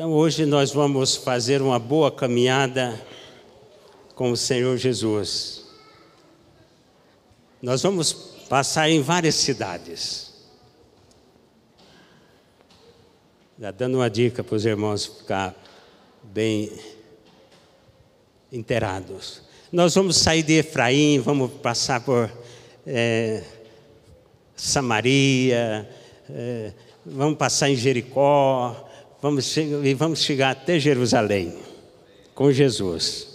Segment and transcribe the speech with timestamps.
[0.00, 2.98] Então hoje nós vamos fazer uma boa caminhada
[4.14, 5.66] com o Senhor Jesus.
[7.60, 8.10] Nós vamos
[8.48, 10.32] passar em várias cidades.
[13.58, 15.54] Já dando uma dica para os irmãos ficar
[16.22, 16.72] bem
[18.50, 19.42] inteirados.
[19.70, 22.32] Nós vamos sair de Efraim, vamos passar por
[22.86, 23.42] é,
[24.56, 25.86] Samaria,
[26.30, 26.72] é,
[27.04, 28.88] vamos passar em Jericó,
[29.20, 31.58] vamos, e vamos chegar até Jerusalém
[32.34, 33.28] com Jesus.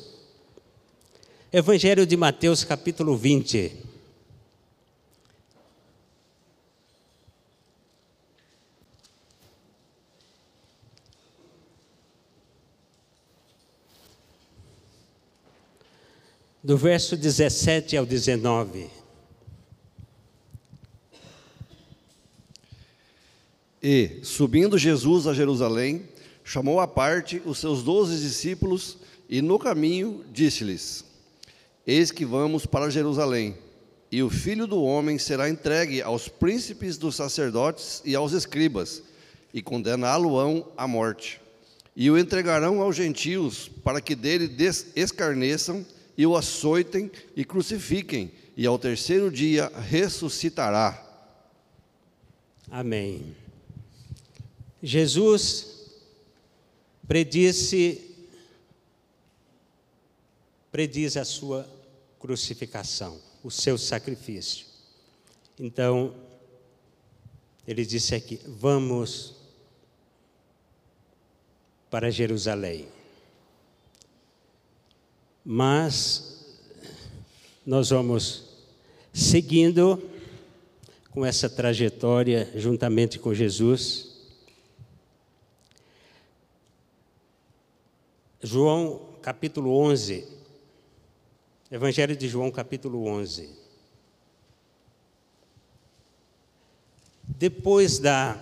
[1.52, 3.72] Evangelho de Mateus, capítulo 20.
[16.63, 19.05] Do verso 17 ao 19.
[23.88, 26.10] E, subindo Jesus a Jerusalém,
[26.44, 28.98] chamou à parte os seus doze discípulos
[29.30, 31.05] e, no caminho, disse-lhes:
[31.86, 33.55] Eis que vamos para Jerusalém,
[34.12, 39.04] e o filho do homem será entregue aos príncipes dos sacerdotes e aos escribas,
[39.54, 41.40] e condená-lo-ão à morte.
[41.96, 44.49] E o entregarão aos gentios, para que dele
[44.96, 45.86] escarneçam
[46.18, 50.99] e o açoitem e crucifiquem, e ao terceiro dia ressuscitará.
[52.72, 53.45] Amém.
[54.86, 55.90] Jesus
[57.08, 58.16] predisse
[60.72, 61.68] prediz a sua
[62.20, 64.68] crucificação, o seu sacrifício.
[65.59, 66.14] Então,
[67.68, 69.34] ele disse aqui: vamos
[71.90, 72.88] para Jerusalém.
[75.44, 76.46] Mas
[77.66, 78.44] nós vamos
[79.12, 80.00] seguindo
[81.09, 84.15] com essa trajetória juntamente com Jesus
[88.46, 90.24] João capítulo 11,
[91.72, 93.50] Evangelho de João capítulo 11.
[97.24, 98.40] Depois da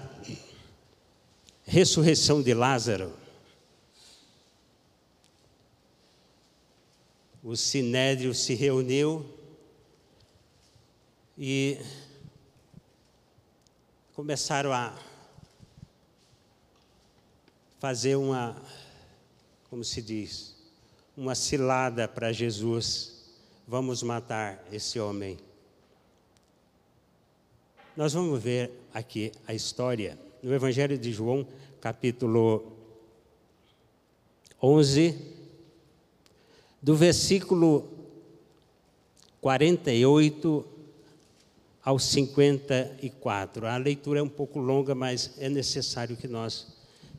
[1.64, 3.14] ressurreição de Lázaro,
[7.42, 9.26] o sinédrio se reuniu
[11.38, 11.80] e
[14.14, 15.00] começaram a
[17.80, 18.62] fazer uma
[19.74, 20.54] como se diz,
[21.18, 23.24] uma cilada para Jesus.
[23.68, 25.36] Vamos matar esse homem.
[27.98, 31.48] Nós vamos ver aqui a história no Evangelho de João,
[31.82, 32.72] capítulo
[34.62, 35.18] 11,
[36.80, 37.90] do versículo
[39.42, 40.68] 48
[41.84, 43.66] ao 54.
[43.66, 46.68] A leitura é um pouco longa, mas é necessário que nós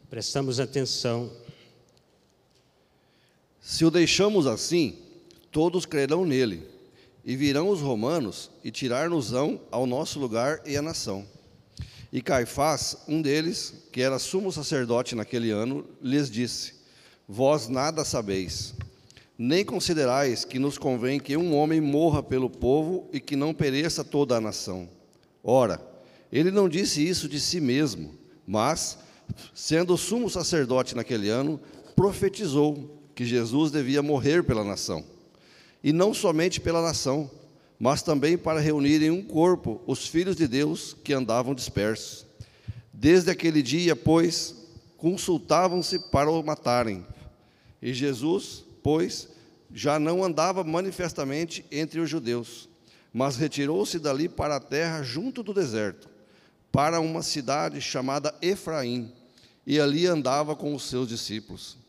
[0.09, 1.43] prestamos atenção
[3.65, 4.99] se o deixamos assim,
[5.51, 6.69] todos crerão nele,
[7.25, 11.25] e virão os romanos e tirar-nos-ão ao nosso lugar e a nação.
[12.13, 16.75] E Caifás, um deles, que era sumo sacerdote naquele ano, lhes disse:
[17.27, 18.75] Vós nada sabeis,
[19.39, 24.05] nem considerais que nos convém que um homem morra pelo povo e que não pereça
[24.05, 24.87] toda a nação.
[25.43, 25.81] Ora,
[26.31, 28.15] ele não disse isso de si mesmo,
[28.47, 28.99] mas,
[29.55, 31.59] sendo sumo sacerdote naquele ano,
[31.97, 35.05] profetizou que Jesus devia morrer pela nação.
[35.83, 37.31] E não somente pela nação,
[37.79, 42.27] mas também para reunir em um corpo os filhos de Deus que andavam dispersos.
[42.93, 44.55] Desde aquele dia, pois,
[44.97, 47.07] consultavam-se para o matarem.
[47.81, 49.29] E Jesus, pois,
[49.73, 52.69] já não andava manifestamente entre os judeus,
[53.13, 56.09] mas retirou-se dali para a terra junto do deserto,
[56.73, 59.13] para uma cidade chamada Efraim,
[59.67, 61.84] e ali andava com os seus discípulos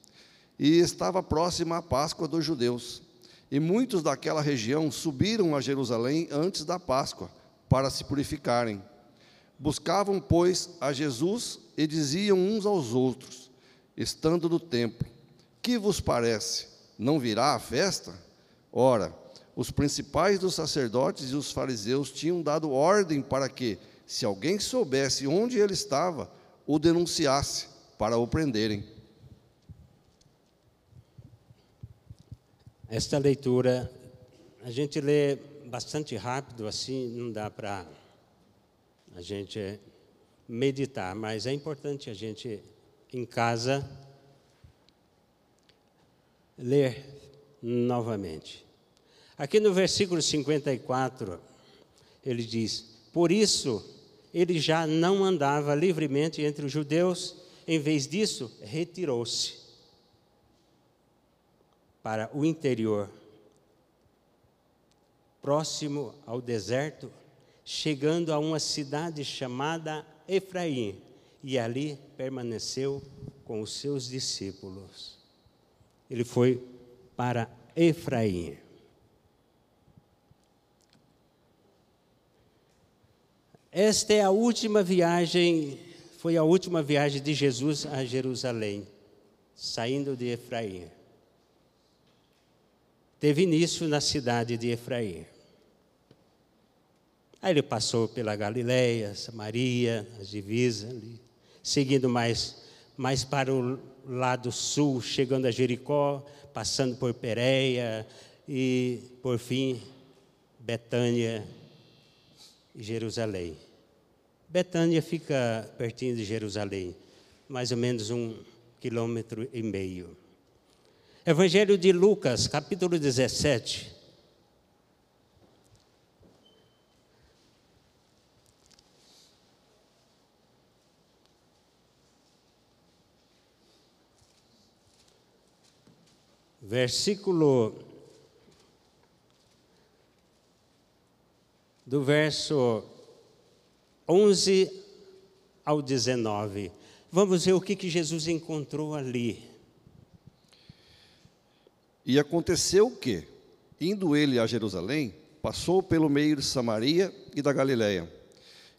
[0.58, 3.02] e estava próxima a Páscoa dos judeus.
[3.52, 7.30] E muitos daquela região subiram a Jerusalém antes da Páscoa,
[7.70, 8.82] para se purificarem.
[9.58, 13.50] Buscavam, pois, a Jesus e diziam uns aos outros,
[13.96, 15.08] estando no templo:
[15.62, 16.68] Que vos parece?
[16.98, 18.14] Não virá a festa?
[18.72, 19.14] Ora,
[19.56, 25.26] os principais dos sacerdotes e os fariseus tinham dado ordem para que, se alguém soubesse
[25.26, 26.30] onde ele estava,
[26.68, 28.95] o denunciasse, para o prenderem.
[32.88, 33.92] Esta leitura,
[34.64, 37.84] a gente lê bastante rápido, assim não dá para
[39.16, 39.80] a gente
[40.48, 42.62] meditar, mas é importante a gente,
[43.12, 43.84] em casa,
[46.56, 47.04] ler
[47.60, 48.64] novamente.
[49.36, 51.40] Aqui no versículo 54,
[52.24, 53.84] ele diz: Por isso
[54.32, 57.36] ele já não andava livremente entre os judeus
[57.68, 59.65] em vez disso, retirou-se
[62.06, 63.10] para o interior,
[65.42, 67.12] próximo ao deserto,
[67.64, 71.02] chegando a uma cidade chamada Efraim,
[71.44, 73.02] e ali permaneceu
[73.44, 75.18] com os seus discípulos.
[76.08, 76.64] Ele foi
[77.18, 78.56] para Efraim.
[83.72, 85.80] Esta é a última viagem,
[86.20, 88.88] foi a última viagem de Jesus a Jerusalém,
[89.56, 90.88] saindo de Efraim.
[93.26, 95.26] Teve início na cidade de Efraim.
[97.42, 101.20] Aí ele passou pela Galiléia, Samaria, as divisas ali,
[101.64, 102.58] seguindo mais,
[102.96, 106.24] mais para o lado sul, chegando a Jericó,
[106.54, 108.06] passando por Pereia
[108.48, 109.82] e, por fim,
[110.60, 111.44] Betânia
[112.76, 113.58] e Jerusalém.
[114.48, 116.96] Betânia fica pertinho de Jerusalém,
[117.50, 118.36] mais ou menos um
[118.80, 120.16] quilômetro e meio.
[121.28, 123.92] Evangelho de Lucas, capítulo 17.
[136.62, 137.74] Versículo
[141.84, 142.84] do verso
[144.08, 144.72] 11
[145.66, 146.72] ao 19.
[147.12, 149.55] Vamos ver o que, que Jesus encontrou ali.
[152.06, 153.28] E aconteceu que,
[153.80, 158.12] indo ele a Jerusalém, passou pelo meio de Samaria e da Galiléia.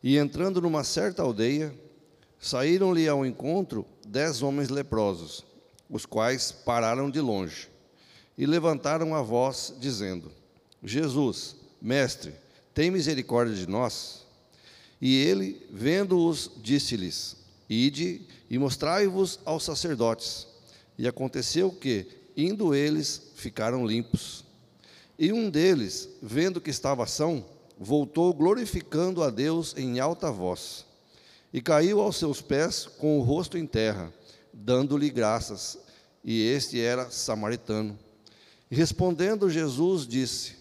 [0.02, 1.74] E entrando numa certa aldeia,
[2.38, 5.44] saíram-lhe ao encontro dez homens leprosos,
[5.90, 7.68] os quais pararam de longe
[8.36, 10.30] e levantaram a voz, dizendo:
[10.82, 12.34] Jesus, mestre,
[12.74, 14.24] tem misericórdia de nós?
[15.00, 17.36] E ele, vendo-os, disse-lhes:
[17.68, 20.46] Ide e mostrai-vos aos sacerdotes.
[20.98, 22.06] E aconteceu que,
[22.36, 24.44] Indo eles, ficaram limpos.
[25.18, 27.44] E um deles, vendo que estava são,
[27.78, 30.84] voltou glorificando a Deus em alta voz.
[31.52, 34.12] E caiu aos seus pés com o rosto em terra,
[34.52, 35.78] dando-lhe graças.
[36.22, 37.98] E este era samaritano.
[38.68, 40.56] Respondendo Jesus, disse: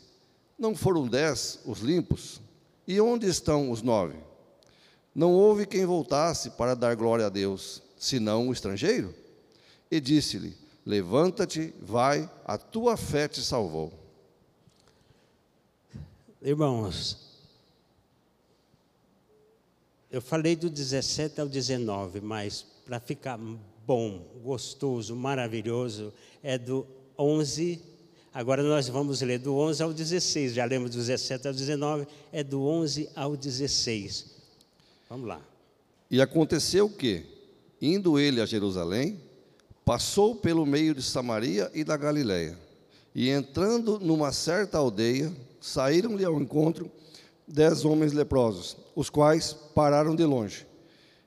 [0.57, 2.39] Não foram dez os limpos?
[2.87, 4.15] E onde estão os nove?
[5.13, 9.13] Não houve quem voltasse para dar glória a Deus, senão o estrangeiro?
[9.89, 10.55] E disse-lhe:
[10.85, 13.91] Levanta-te, vai, a tua fé te salvou.
[16.41, 17.17] Irmãos,
[20.11, 23.39] eu falei do 17 ao 19, mas para ficar
[23.85, 26.85] bom, gostoso, maravilhoso, é do
[27.17, 27.81] 11.
[28.31, 30.53] Agora nós vamos ler do 11 ao 16.
[30.53, 34.35] Já lemos do 17 ao 19, é do 11 ao 16.
[35.09, 35.41] Vamos lá.
[36.11, 37.25] E aconteceu que,
[37.81, 39.19] indo ele a Jerusalém,
[39.85, 42.57] Passou pelo meio de Samaria e da Galiléia.
[43.13, 46.91] E entrando numa certa aldeia, saíram-lhe ao encontro
[47.47, 50.65] dez homens leprosos, os quais pararam de longe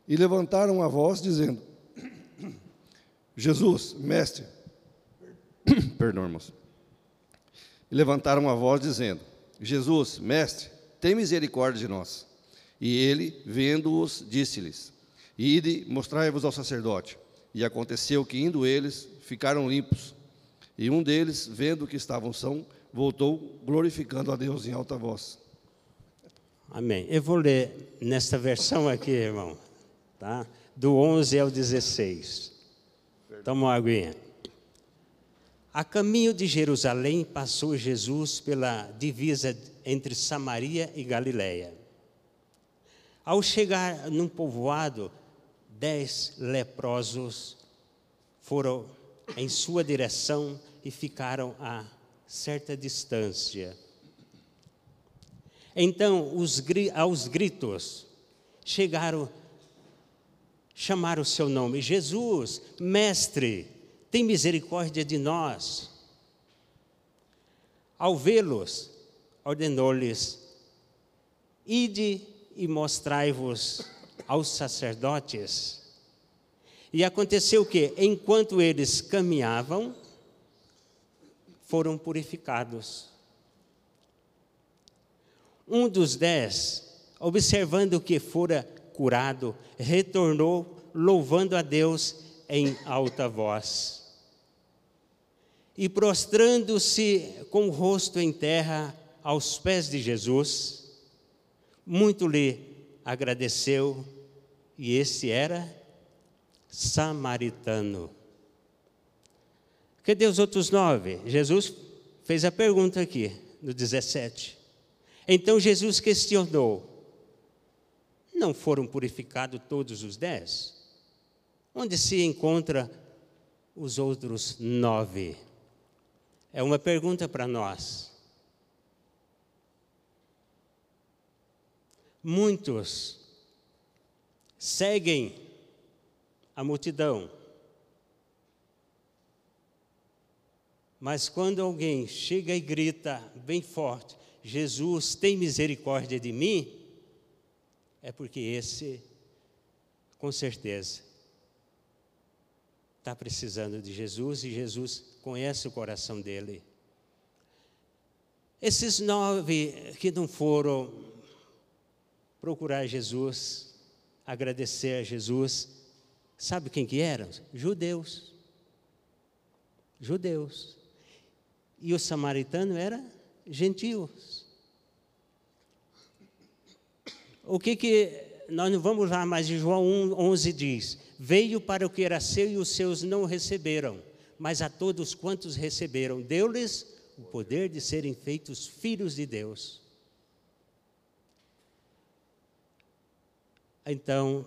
[0.09, 1.61] e levantaram a voz, dizendo:
[3.37, 4.45] Jesus, mestre,
[5.99, 6.53] perdão, irmãos.
[7.91, 9.21] E levantaram a voz, dizendo:
[9.61, 12.27] Jesus, mestre, tem misericórdia de nós.
[12.81, 14.93] E ele, vendo-os, disse-lhes:
[15.37, 17.19] Ide, mostrai-vos ao sacerdote.
[17.55, 20.15] E aconteceu que, indo eles, ficaram limpos.
[20.77, 25.39] E um deles, vendo que estavam são, voltou glorificando a Deus em alta voz.
[26.71, 27.07] Amém.
[27.09, 29.57] Eu vou ler nesta versão aqui, irmão,
[30.19, 30.47] tá?
[30.79, 32.53] do 11 ao 16.
[33.43, 34.15] Toma uma aguinha.
[35.75, 41.75] A caminho de Jerusalém passou Jesus pela divisa entre Samaria e Galiléia.
[43.25, 45.11] Ao chegar num povoado,
[45.79, 47.57] dez leprosos
[48.41, 48.87] foram
[49.37, 51.85] em sua direção e ficaram a
[52.27, 53.77] certa distância.
[55.77, 56.63] Então, os,
[56.95, 58.07] aos gritos,
[58.65, 59.29] chegaram,
[60.75, 63.69] chamaram o seu nome: Jesus, Mestre,
[64.11, 65.91] tem misericórdia de nós.
[67.97, 68.91] Ao vê-los,
[69.45, 70.41] ordenou-lhes:
[71.65, 72.23] Ide
[72.57, 73.98] e mostrai-vos
[74.29, 75.81] aos sacerdotes.
[76.93, 79.95] E aconteceu que, enquanto eles caminhavam,
[81.67, 83.07] foram purificados.
[85.67, 86.85] Um dos dez,
[87.19, 88.63] observando que fora
[88.95, 92.17] curado, retornou louvando a Deus
[92.49, 94.07] em alta voz.
[95.77, 100.91] E prostrando-se com o rosto em terra aos pés de Jesus,
[101.87, 104.05] muito lhe agradeceu
[104.79, 105.69] e esse era
[106.69, 108.11] samaritano.
[110.05, 111.21] Cadê os outros nove?
[111.27, 111.75] Jesus
[112.25, 114.57] fez a pergunta aqui, no 17.
[115.27, 117.05] Então Jesus questionou:
[118.33, 120.75] Não foram purificados todos os dez?
[121.75, 122.91] Onde se encontra
[123.75, 125.37] os outros nove?
[126.53, 128.13] É uma pergunta para nós.
[132.23, 133.18] Muitos
[134.59, 135.35] seguem
[136.57, 137.31] a multidão,
[140.99, 146.77] mas quando alguém chega e grita bem forte: Jesus tem misericórdia de mim,
[148.03, 149.01] é porque esse,
[150.19, 151.03] com certeza,
[152.99, 156.63] está precisando de Jesus e Jesus conhece o coração dele.
[158.61, 160.93] Esses nove que não foram
[162.41, 163.68] procurar Jesus,
[164.29, 165.71] agradecer a Jesus,
[166.37, 167.31] sabe quem que eram?
[167.55, 168.31] Judeus.
[169.99, 170.77] Judeus.
[171.81, 173.03] E o samaritano era
[173.47, 174.45] gentios.
[177.43, 182.05] O que que nós não vamos lá, mas João 11 diz: Veio para o que
[182.05, 183.99] era seu e os seus não receberam,
[184.39, 189.88] mas a todos quantos receberam, deu-lhes o poder de serem feitos filhos de Deus.
[193.91, 194.45] Então,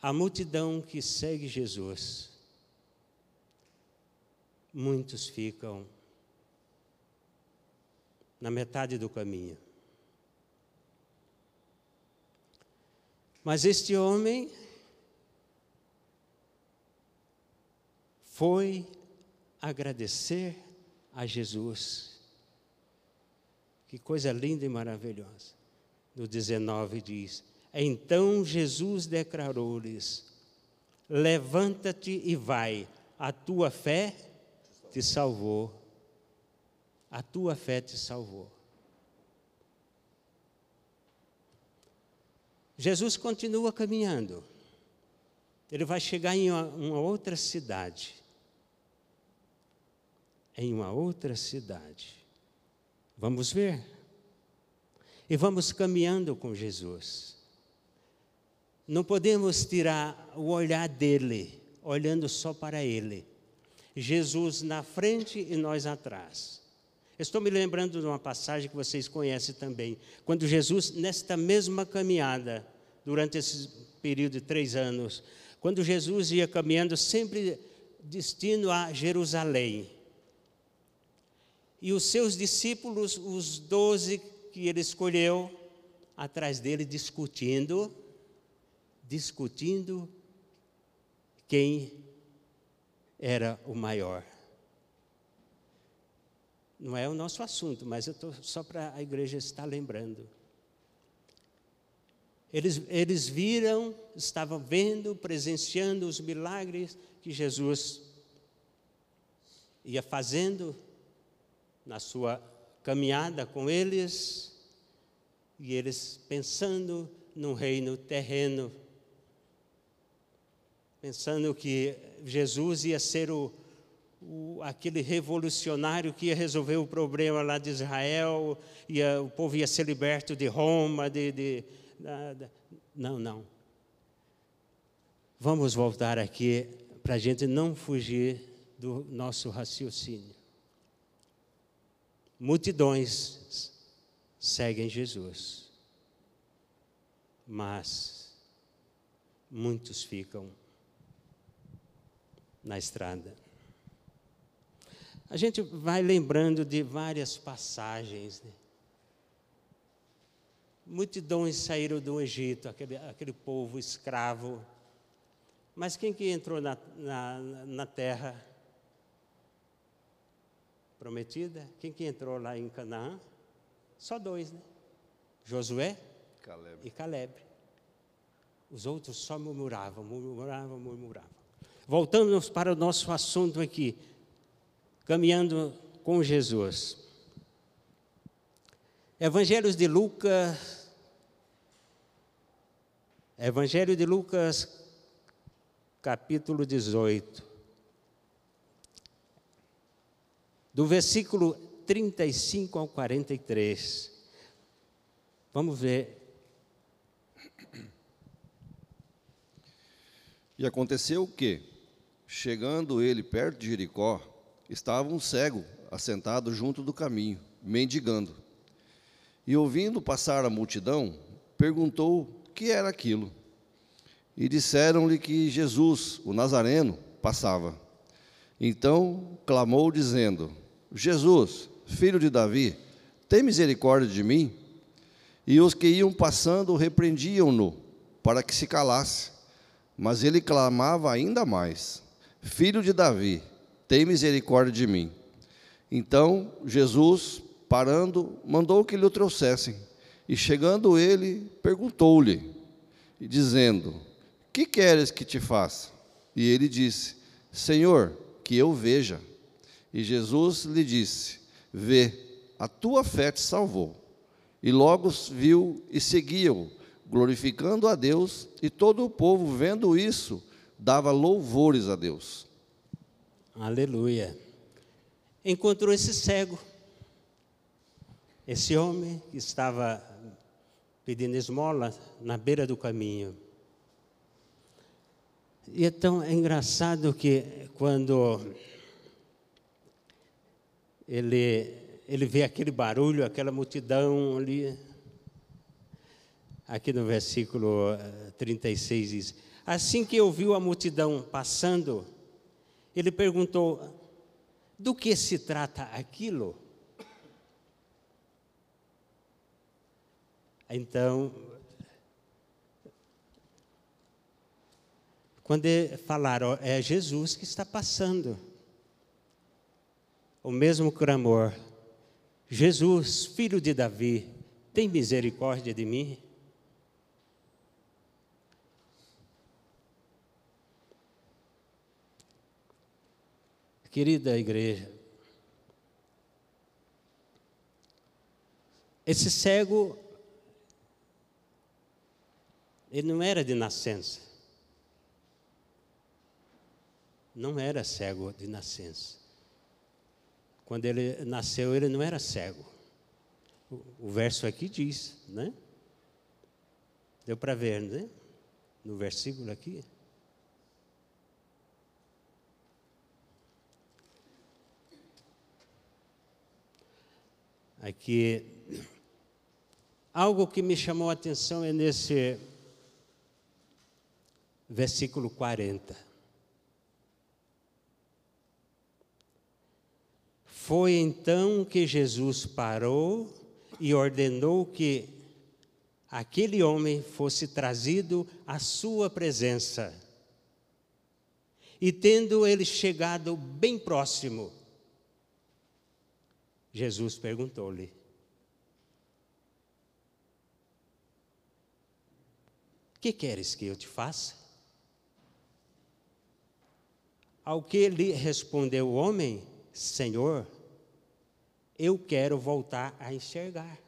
[0.00, 2.30] a multidão que segue Jesus,
[4.72, 5.86] muitos ficam
[8.40, 9.58] na metade do caminho.
[13.44, 14.50] Mas este homem
[18.24, 18.90] foi
[19.60, 20.56] agradecer
[21.12, 22.18] a Jesus.
[23.86, 25.63] Que coisa linda e maravilhosa.
[26.14, 27.42] No 19 diz:
[27.72, 30.24] Então Jesus declarou-lhes:
[31.08, 34.14] Levanta-te e vai, a tua fé
[34.90, 35.82] te salvou.
[37.10, 38.50] A tua fé te salvou.
[42.76, 44.42] Jesus continua caminhando.
[45.70, 48.14] Ele vai chegar em uma, uma outra cidade.
[50.56, 52.16] Em uma outra cidade.
[53.16, 53.93] Vamos ver.
[55.28, 57.36] E vamos caminhando com Jesus.
[58.86, 63.24] Não podemos tirar o olhar dele, olhando só para ele.
[63.96, 66.60] Jesus na frente e nós atrás.
[67.18, 72.66] Estou me lembrando de uma passagem que vocês conhecem também, quando Jesus, nesta mesma caminhada,
[73.04, 73.68] durante esse
[74.02, 75.22] período de três anos,
[75.60, 77.58] quando Jesus ia caminhando sempre
[78.02, 79.88] destino a Jerusalém,
[81.80, 84.20] e os seus discípulos, os doze
[84.54, 85.50] que ele escolheu,
[86.16, 87.92] atrás dele discutindo,
[89.02, 90.08] discutindo
[91.48, 92.04] quem
[93.18, 94.24] era o maior.
[96.78, 100.24] Não é o nosso assunto, mas eu estou só para a igreja estar lembrando.
[102.52, 108.02] Eles, eles viram, estavam vendo, presenciando os milagres que Jesus
[109.84, 110.76] ia fazendo
[111.84, 112.40] na sua
[112.84, 114.54] caminhada com eles,
[115.58, 118.70] e eles pensando num reino terreno,
[121.00, 123.50] pensando que Jesus ia ser o,
[124.20, 129.66] o, aquele revolucionário que ia resolver o problema lá de Israel, ia, o povo ia
[129.66, 131.64] ser liberto de Roma, de, de
[131.98, 132.36] da,
[132.94, 133.46] não, não.
[135.40, 136.68] Vamos voltar aqui
[137.02, 138.40] para a gente não fugir
[138.78, 140.33] do nosso raciocínio.
[142.38, 143.72] Multidões
[144.38, 145.70] seguem Jesus,
[147.46, 148.34] mas
[149.50, 150.50] muitos ficam
[152.62, 153.34] na estrada.
[155.30, 158.42] A gente vai lembrando de várias passagens.
[158.42, 158.50] Né?
[160.86, 164.64] Multidões saíram do Egito, aquele, aquele povo escravo.
[165.74, 168.44] Mas quem que entrou na, na, na terra
[171.04, 171.68] prometida?
[171.78, 173.20] Quem que entrou lá em Canaã?
[173.98, 174.60] Só dois, né?
[175.44, 175.98] Josué
[176.40, 176.78] Caleb.
[176.82, 177.30] e Caleb.
[178.70, 181.28] Os outros só murmuravam, murmuravam, murmuravam.
[181.86, 183.98] Voltamos para o nosso assunto aqui
[185.04, 186.96] caminhando com Jesus.
[189.20, 190.90] Evangelhos de Lucas,
[193.38, 194.86] Evangelho de Lucas,
[196.00, 197.53] capítulo 18,
[200.74, 201.54] do versículo
[201.86, 204.12] 35 ao 43.
[205.52, 206.24] Vamos ver
[210.56, 211.60] E aconteceu que,
[212.28, 214.20] chegando ele perto de Jericó,
[214.70, 218.36] estava um cego assentado junto do caminho, mendigando.
[219.46, 221.18] E ouvindo passar a multidão,
[221.58, 223.32] perguntou que era aquilo.
[224.36, 227.76] E disseram-lhe que Jesus, o Nazareno, passava.
[228.60, 230.52] Então clamou, dizendo:
[230.94, 232.76] Jesus, filho de Davi,
[233.28, 234.52] tem misericórdia de mim?
[235.44, 237.74] E os que iam passando repreendiam-no,
[238.22, 239.32] para que se calasse.
[239.98, 242.02] Mas ele clamava ainda mais:
[242.40, 243.42] Filho de Davi,
[243.88, 245.10] tem misericórdia de mim.
[245.90, 249.76] Então Jesus, parando, mandou que lhe o trouxessem.
[250.28, 252.54] E chegando ele, perguntou-lhe,
[253.20, 253.94] dizendo:
[254.52, 255.90] Que queres que te faça?
[256.34, 257.16] E ele disse:
[257.52, 259.20] Senhor, que eu veja.
[259.94, 261.38] E Jesus lhe disse:
[261.72, 262.12] Vê,
[262.58, 263.94] a tua fé te salvou.
[264.60, 266.68] E logo viu e seguiu,
[267.06, 270.42] glorificando a Deus, e todo o povo, vendo isso,
[270.76, 272.48] dava louvores a Deus.
[273.54, 274.36] Aleluia.
[275.44, 276.58] Encontrou esse cego,
[278.48, 280.02] esse homem que estava
[281.04, 283.36] pedindo esmola na beira do caminho.
[285.68, 285.92] E é
[286.32, 288.40] engraçado que quando
[291.06, 291.74] ele,
[292.08, 294.78] ele vê aquele barulho, aquela multidão ali,
[296.66, 297.96] aqui no versículo
[298.38, 299.34] 36 eh, diz:
[299.66, 302.06] Assim que ouviu a multidão passando,
[302.94, 303.80] ele perguntou:
[304.78, 306.56] Do que se trata aquilo?
[310.68, 311.32] Então,
[315.42, 315.66] quando
[316.06, 318.38] falaram, é Jesus que está passando,
[320.44, 321.52] o mesmo clamor:
[322.48, 324.30] Jesus, filho de Davi,
[324.74, 326.18] tem misericórdia de mim?
[333.90, 334.90] Querida igreja,
[339.06, 339.96] esse cego,
[342.90, 344.20] ele não era de nascença.
[347.32, 349.23] Não era cego de nascença.
[350.74, 352.64] Quando ele nasceu, ele não era cego.
[353.70, 355.54] O, o verso aqui diz, né?
[357.24, 358.10] Deu para ver, né?
[358.84, 359.84] No versículo aqui.
[367.80, 368.44] Aqui,
[370.12, 372.36] algo que me chamou a atenção é nesse
[374.68, 376.13] versículo 40.
[380.66, 383.30] Foi então que Jesus parou
[383.78, 385.06] e ordenou que
[386.10, 389.92] aquele homem fosse trazido à sua presença.
[391.78, 394.50] E tendo ele chegado bem próximo,
[396.72, 397.92] Jesus perguntou-lhe:
[403.02, 404.34] Que queres que eu te faça?
[407.44, 410.53] Ao que lhe respondeu o homem: Senhor,
[411.78, 413.78] eu quero voltar a enxergar.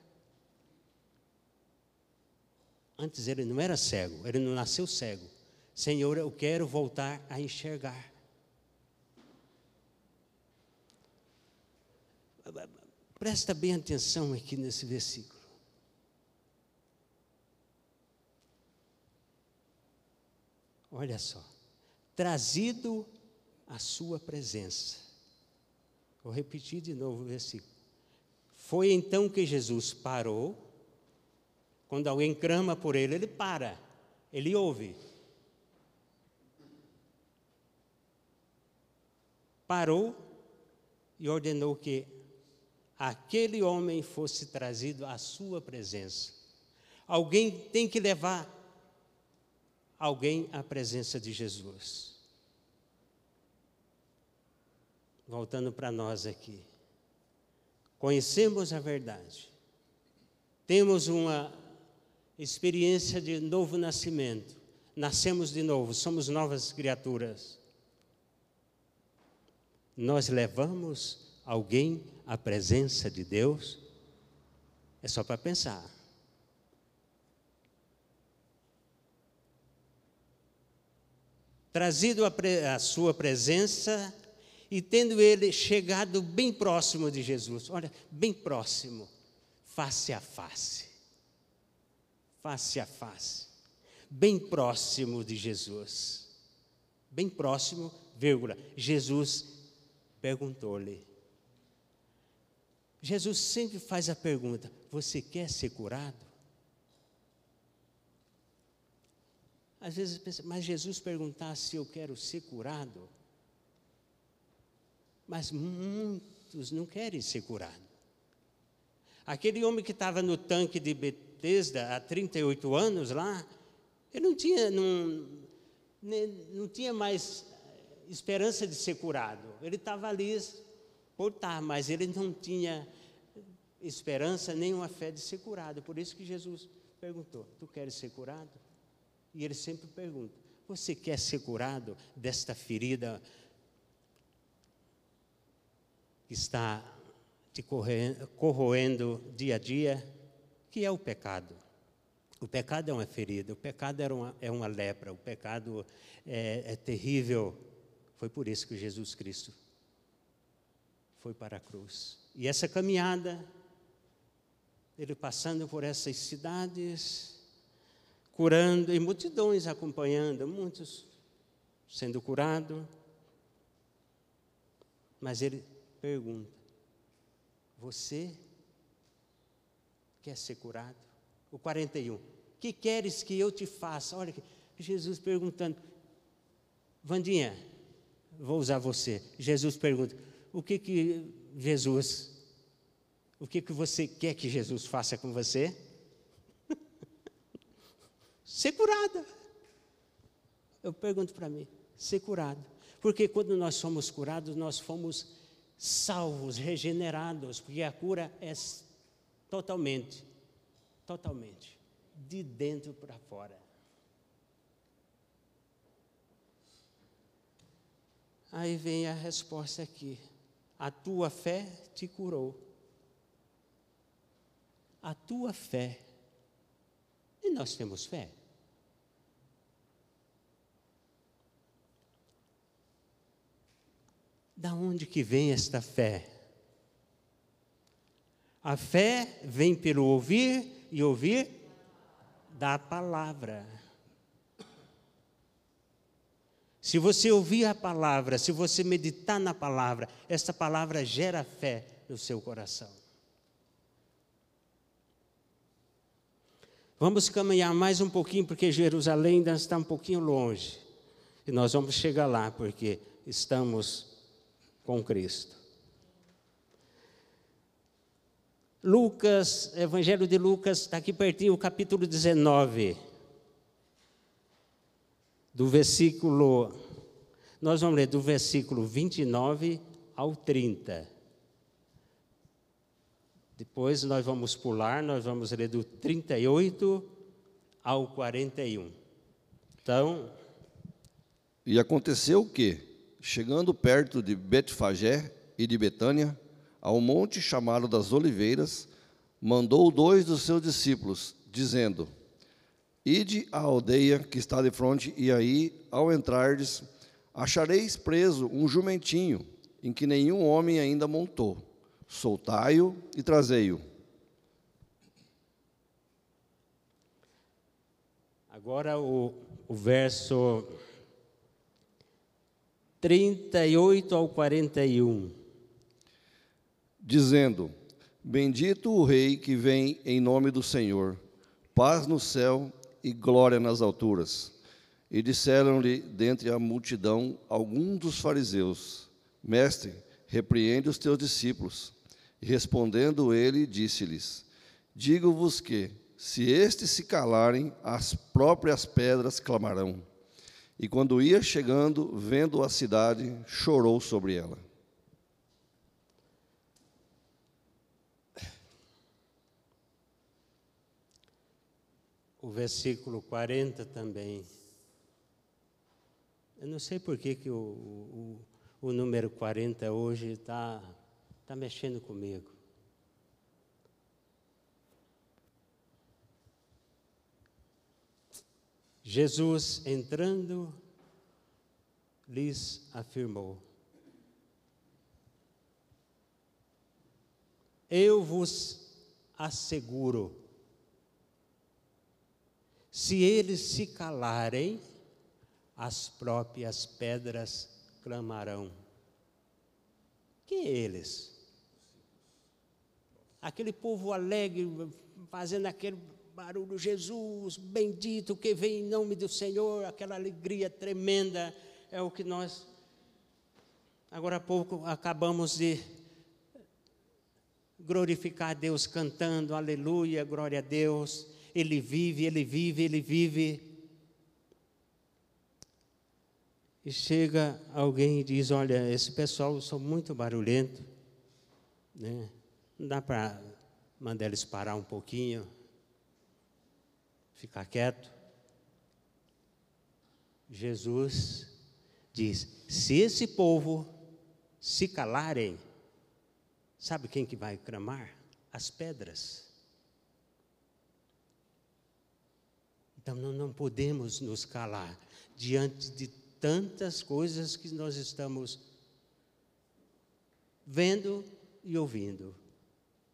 [2.99, 5.29] Antes ele não era cego, ele não nasceu cego.
[5.75, 8.12] Senhor, eu quero voltar a enxergar.
[13.18, 15.37] Presta bem atenção aqui nesse versículo.
[20.90, 21.44] Olha só.
[22.14, 23.07] Trazido
[23.66, 24.96] à sua presença.
[26.22, 27.75] Vou repetir de novo o versículo.
[28.66, 30.59] Foi então que Jesus parou.
[31.87, 33.81] Quando alguém clama por ele, ele para,
[34.33, 34.96] ele ouve.
[39.68, 40.16] Parou
[41.20, 42.05] e ordenou que
[42.98, 46.33] aquele homem fosse trazido à sua presença.
[47.07, 48.52] Alguém tem que levar
[49.96, 52.16] alguém à presença de Jesus.
[55.29, 56.64] Voltando para nós aqui.
[57.98, 59.50] Conhecemos a verdade.
[60.66, 61.52] Temos uma
[62.38, 64.56] experiência de novo nascimento.
[64.94, 67.59] Nascemos de novo, somos novas criaturas.
[69.96, 73.78] Nós levamos alguém à presença de Deus,
[75.02, 75.85] é só para pensar.
[81.72, 84.12] Trazido à sua presença
[84.70, 89.09] e tendo ele chegado bem próximo de Jesus, olha, bem próximo,
[89.64, 90.87] face a face,
[92.42, 93.46] face a face,
[94.11, 96.26] bem próximo de Jesus.
[97.11, 99.57] bem próximo, vírgula, Jesus
[100.20, 101.07] perguntou-lhe.
[103.00, 106.26] Jesus sempre faz a pergunta: Você quer ser curado?
[109.81, 113.09] Às vezes pensa, mas Jesus perguntar se eu quero ser curado.
[115.26, 117.86] Mas muitos não querem ser curados.
[119.26, 123.44] Aquele homem que estava no tanque de Betesda há 38 anos lá,
[124.14, 125.28] ele não tinha, não,
[126.54, 127.44] não tinha mais
[128.08, 129.48] esperança de ser curado.
[129.60, 130.40] Ele estava ali
[131.16, 132.86] por estar, mas ele não tinha
[133.80, 135.82] esperança nem uma fé de ser curado.
[135.82, 136.68] Por isso que Jesus
[137.00, 138.50] perguntou: Tu queres ser curado?
[139.34, 140.34] E ele sempre pergunta:
[140.68, 143.20] Você quer ser curado desta ferida
[146.26, 146.82] que está
[147.52, 150.04] te corroendo dia a dia,
[150.70, 151.54] que é o pecado?
[152.40, 155.86] O pecado é uma ferida, o pecado é uma, é uma lepra, o pecado
[156.26, 157.56] é, é terrível.
[158.16, 159.52] Foi por isso que Jesus Cristo
[161.20, 162.18] foi para a cruz.
[162.34, 163.42] E essa caminhada,
[164.98, 167.40] ele passando por essas cidades,
[168.32, 171.06] curando, e multidões acompanhando, muitos
[171.88, 172.84] sendo curados.
[175.18, 175.64] Mas ele
[176.06, 176.48] pergunta:
[177.78, 178.32] Você
[180.22, 180.96] quer ser curado?
[181.50, 182.20] O 41.
[182.60, 184.16] Que queres que eu te faça?
[184.16, 184.32] Olha,
[184.78, 185.76] Jesus perguntando.
[187.02, 187.58] Vandinha,
[188.38, 189.20] vou usar você.
[189.36, 190.16] Jesus pergunta:
[190.52, 192.30] O que que Jesus,
[193.40, 195.76] o que que você quer que Jesus faça com você?
[198.44, 199.26] ser curada.
[200.84, 201.66] Eu pergunto para mim,
[201.96, 202.64] ser curado.
[203.00, 205.45] Porque quando nós somos curados, nós fomos
[205.76, 208.52] salvos, regenerados, porque a cura é
[209.48, 210.26] totalmente
[211.06, 211.78] totalmente,
[212.28, 213.56] de dentro para fora.
[218.50, 220.18] Aí vem a resposta aqui:
[220.78, 222.60] a tua fé te curou.
[225.00, 226.00] A tua fé.
[227.42, 228.28] E nós temos fé.
[234.56, 236.26] Da onde que vem esta fé?
[238.62, 241.48] A fé vem pelo ouvir e ouvir
[242.58, 243.66] da palavra.
[246.80, 252.16] Se você ouvir a palavra, se você meditar na palavra, essa palavra gera fé no
[252.16, 252.90] seu coração.
[256.98, 260.80] Vamos caminhar mais um pouquinho, porque Jerusalém ainda está um pouquinho longe.
[261.46, 264.15] E nós vamos chegar lá, porque estamos
[264.87, 265.57] com Cristo.
[268.83, 272.96] Lucas, Evangelho de Lucas, está aqui pertinho, o capítulo 19,
[275.53, 276.72] do versículo,
[277.61, 279.81] nós vamos ler do versículo 29
[280.14, 281.09] ao 30.
[283.57, 287.03] Depois nós vamos pular, nós vamos ler do 38
[287.83, 288.92] ao 41.
[289.83, 290.31] Então.
[291.64, 292.95] E aconteceu que,
[293.26, 296.38] chegando perto de Betfagé e de Betânia,
[296.80, 298.86] ao monte chamado das Oliveiras,
[299.40, 302.08] mandou dois dos seus discípulos, dizendo:
[303.04, 306.84] Ide à aldeia que está de frente, e aí, ao entrardes,
[307.34, 309.44] achareis preso um jumentinho,
[309.82, 311.58] em que nenhum homem ainda montou.
[312.06, 313.80] Soltai-o e trazei-o.
[318.52, 319.34] Agora o,
[319.66, 320.64] o verso
[323.06, 325.30] 38 ao 41
[327.00, 327.70] dizendo:
[328.20, 331.16] Bendito o Rei que vem em nome do Senhor,
[331.72, 332.68] paz no céu
[333.04, 334.54] e glória nas alturas.
[335.08, 339.08] E disseram-lhe dentre a multidão alguns dos fariseus:
[339.40, 339.94] Mestre,
[340.26, 341.92] repreende os teus discípulos.
[342.42, 344.44] E respondendo ele, disse-lhes:
[344.96, 350.02] Digo-vos que, se estes se calarem, as próprias pedras clamarão.
[350.78, 354.58] E quando ia chegando, vendo a cidade, chorou sobre ela.
[362.46, 364.46] o versículo 40 também.
[366.56, 368.40] Eu não sei por que, que o, o,
[368.80, 370.80] o número 40 hoje está
[371.44, 372.55] tá mexendo comigo.
[379.08, 380.74] Jesus entrando,
[382.26, 383.62] lhes afirmou:
[387.88, 388.84] Eu vos
[389.38, 390.36] asseguro,
[392.90, 394.82] se eles se calarem,
[395.76, 397.70] as próprias pedras
[398.02, 398.72] clamarão.
[400.48, 401.32] Quem é eles?
[403.40, 404.66] Aquele povo alegre,
[405.30, 411.57] fazendo aquele barulho, Jesus, bendito que vem em nome do Senhor, aquela alegria tremenda,
[411.90, 412.66] é o que nós,
[414.11, 415.81] agora há pouco, acabamos de
[417.81, 423.62] glorificar a Deus cantando, aleluia, glória a Deus, Ele vive, Ele vive, Ele vive.
[426.85, 430.85] E chega alguém e diz: Olha, esse pessoal são muito barulhento,
[431.94, 432.29] né?
[432.79, 433.42] não dá para
[433.99, 435.55] mandar eles parar um pouquinho,
[437.37, 438.12] ficar quieto.
[440.51, 441.46] Jesus
[442.12, 443.87] diz: se esse povo
[444.61, 445.59] se calarem,
[446.79, 448.14] sabe quem que vai clamar?
[448.53, 449.46] As pedras.
[452.99, 454.99] Então não, não podemos nos calar
[455.37, 456.09] diante de
[456.40, 458.61] tantas coisas que nós estamos
[460.66, 461.25] vendo
[461.62, 462.35] e ouvindo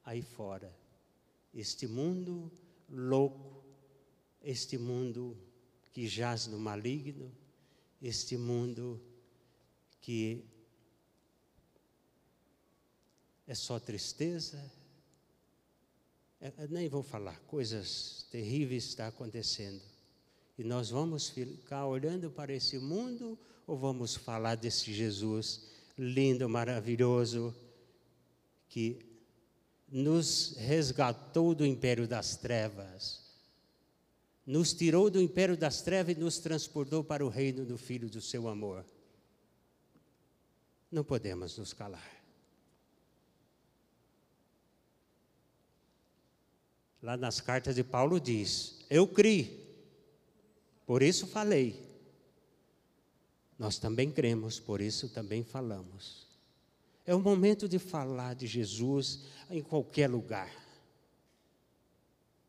[0.05, 0.75] aí fora.
[1.55, 2.51] Este mundo
[2.89, 3.62] louco,
[4.42, 5.37] este mundo
[5.92, 7.31] que jaz no maligno,
[8.00, 9.00] este mundo
[10.00, 10.44] que
[13.46, 14.59] é só tristeza.
[16.40, 19.83] É, nem vou falar, coisas terríveis estão acontecendo.
[20.59, 27.55] E nós vamos ficar olhando para esse mundo ou vamos falar desse Jesus lindo, maravilhoso,
[28.68, 29.05] que
[29.88, 33.22] nos resgatou do império das trevas,
[34.46, 38.20] nos tirou do império das trevas e nos transportou para o reino do Filho do
[38.20, 38.85] seu amor.
[40.90, 42.22] Não podemos nos calar.
[47.02, 49.62] Lá nas cartas de Paulo diz: Eu criei
[50.87, 51.81] por isso falei.
[53.59, 56.26] Nós também cremos, por isso também falamos.
[57.07, 60.50] É o momento de falar de Jesus em qualquer lugar.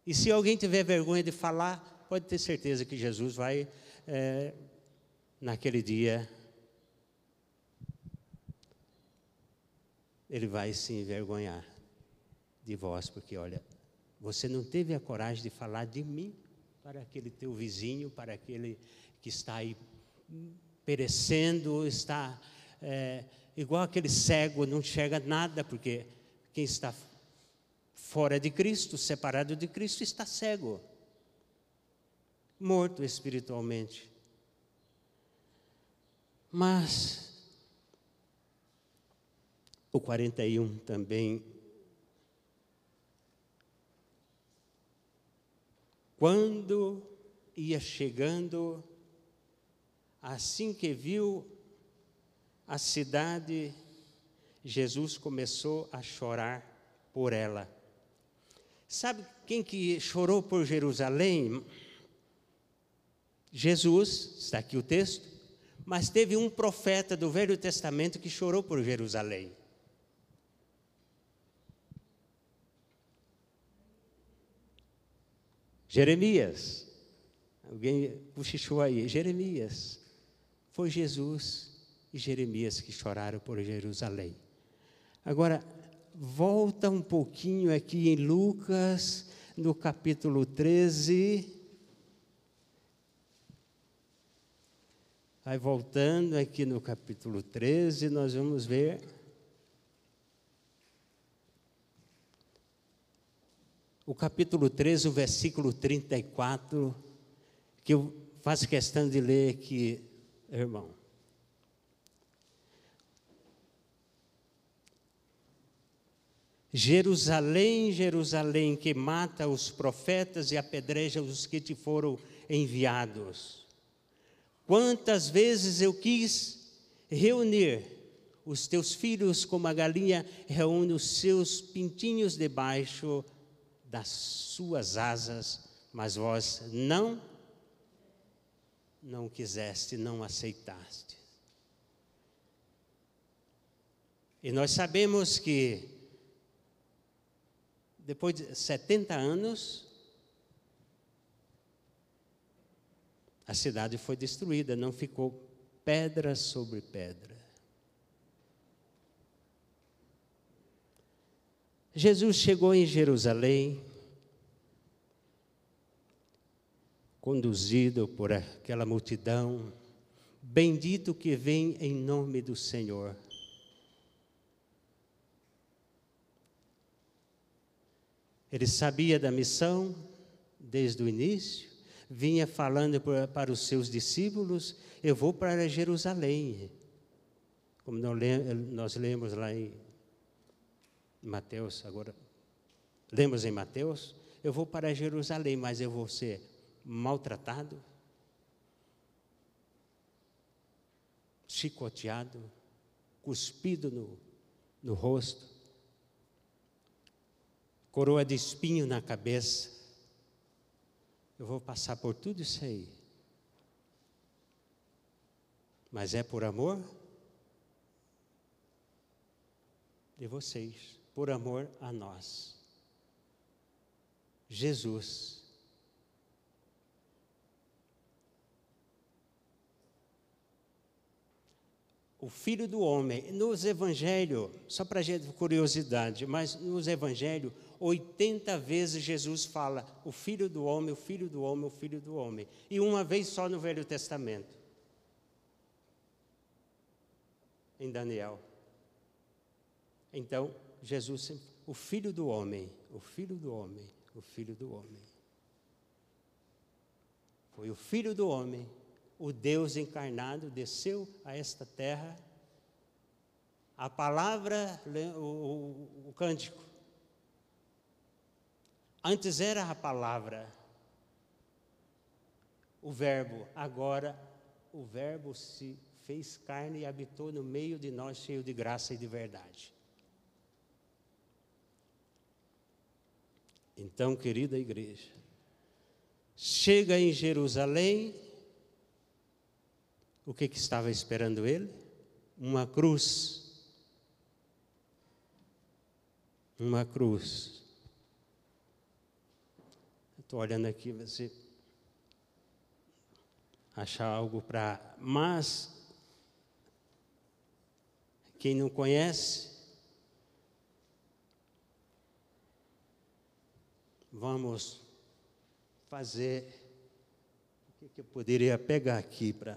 [0.06, 3.68] E se alguém tiver vergonha de falar, pode ter certeza que Jesus vai,
[4.06, 4.54] é,
[5.40, 6.30] naquele dia,
[10.30, 11.66] ele vai se envergonhar
[12.64, 13.64] de vós, porque olha,
[14.20, 16.36] você não teve a coragem de falar de mim
[16.82, 18.78] para aquele teu vizinho, para aquele
[19.22, 19.78] que está aí
[20.86, 22.40] perecendo, está
[22.82, 23.24] é,
[23.56, 26.06] igual aquele cego, não enxerga nada, porque
[26.52, 26.94] quem está
[28.14, 30.80] fora de Cristo, separado de Cristo, está cego,
[32.60, 34.08] morto espiritualmente.
[36.52, 37.50] Mas
[39.92, 41.44] o 41 também
[46.16, 47.02] Quando
[47.58, 48.82] ia chegando,
[50.22, 51.46] assim que viu
[52.66, 53.74] a cidade,
[54.64, 56.64] Jesus começou a chorar
[57.12, 57.73] por ela.
[58.94, 61.66] Sabe quem que chorou por Jerusalém?
[63.52, 65.28] Jesus, está aqui o texto,
[65.84, 69.52] mas teve um profeta do Velho Testamento que chorou por Jerusalém.
[75.88, 76.88] Jeremias,
[77.64, 80.00] alguém cochichou aí, Jeremias,
[80.72, 81.72] foi Jesus
[82.14, 84.36] e Jeremias que choraram por Jerusalém.
[85.26, 85.64] Agora,
[86.14, 91.62] volta um pouquinho aqui em Lucas, no capítulo 13.
[95.44, 99.02] Vai voltando aqui no capítulo 13, nós vamos ver
[104.06, 106.96] o capítulo 13, o versículo 34,
[107.84, 110.02] que eu faço questão de ler aqui,
[110.50, 111.03] irmão.
[116.74, 122.18] Jerusalém, Jerusalém, que mata os profetas e apedreja os que te foram
[122.50, 123.68] enviados.
[124.66, 126.72] Quantas vezes eu quis
[127.08, 127.84] reunir
[128.44, 133.24] os teus filhos como a galinha reúne os seus pintinhos debaixo
[133.86, 135.60] das suas asas,
[135.94, 137.22] mas vós não
[139.02, 141.18] não quiseste, não aceitaste.
[144.42, 145.93] E nós sabemos que
[148.06, 149.88] depois de 70 anos
[153.46, 155.42] a cidade foi destruída, não ficou
[155.84, 157.36] pedra sobre pedra.
[161.94, 163.84] Jesus chegou em Jerusalém,
[167.22, 169.72] conduzido por aquela multidão,
[170.46, 173.16] Bendito que vem em nome do Senhor.
[178.54, 179.96] Ele sabia da missão
[180.60, 181.68] desde o início,
[182.08, 183.02] vinha falando
[183.34, 186.70] para os seus discípulos: Eu vou para Jerusalém.
[187.84, 189.74] Como nós lemos lá em
[191.20, 192.14] Mateus, agora,
[193.12, 196.40] lemos em Mateus: Eu vou para Jerusalém, mas eu vou ser
[196.86, 197.84] maltratado,
[201.48, 202.40] chicoteado,
[203.20, 204.20] cuspido no,
[204.84, 205.53] no rosto,
[207.94, 209.70] coroa de espinho na cabeça.
[211.38, 212.90] Eu vou passar por tudo isso aí.
[215.92, 216.84] Mas é por amor
[220.18, 222.56] de vocês, por amor a nós.
[224.50, 225.44] Jesus
[232.24, 233.34] o Filho do Homem.
[233.34, 237.52] Nos Evangelhos, só para gente curiosidade, mas nos Evangelhos,
[237.86, 242.16] 80 vezes Jesus fala o Filho do Homem, o Filho do Homem, o Filho do
[242.16, 242.48] Homem.
[242.70, 244.56] E uma vez só no Velho Testamento.
[247.80, 248.40] Em Daniel.
[250.12, 251.34] Então, Jesus,
[251.66, 255.02] o Filho do Homem, o Filho do Homem, o Filho do Homem.
[257.56, 258.70] Foi o Filho do Homem
[259.24, 262.18] o Deus encarnado desceu a esta terra.
[263.78, 264.82] A palavra,
[265.16, 266.62] o, o, o cântico.
[269.04, 270.50] Antes era a palavra,
[272.82, 274.18] o Verbo, agora
[274.72, 278.98] o Verbo se fez carne e habitou no meio de nós, cheio de graça e
[278.98, 279.74] de verdade.
[283.76, 285.12] Então, querida igreja,
[286.36, 288.16] chega em Jerusalém,
[290.26, 291.74] o que, que estava esperando ele?
[292.38, 293.68] Uma cruz.
[296.58, 297.63] Uma cruz.
[300.34, 301.32] Estou olhando aqui, você
[303.76, 304.82] achar algo para.
[304.98, 305.72] Mas,
[308.40, 309.52] quem não conhece,
[314.12, 314.82] vamos
[315.88, 316.52] fazer.
[317.80, 319.56] O que, eu poderia pegar aqui para.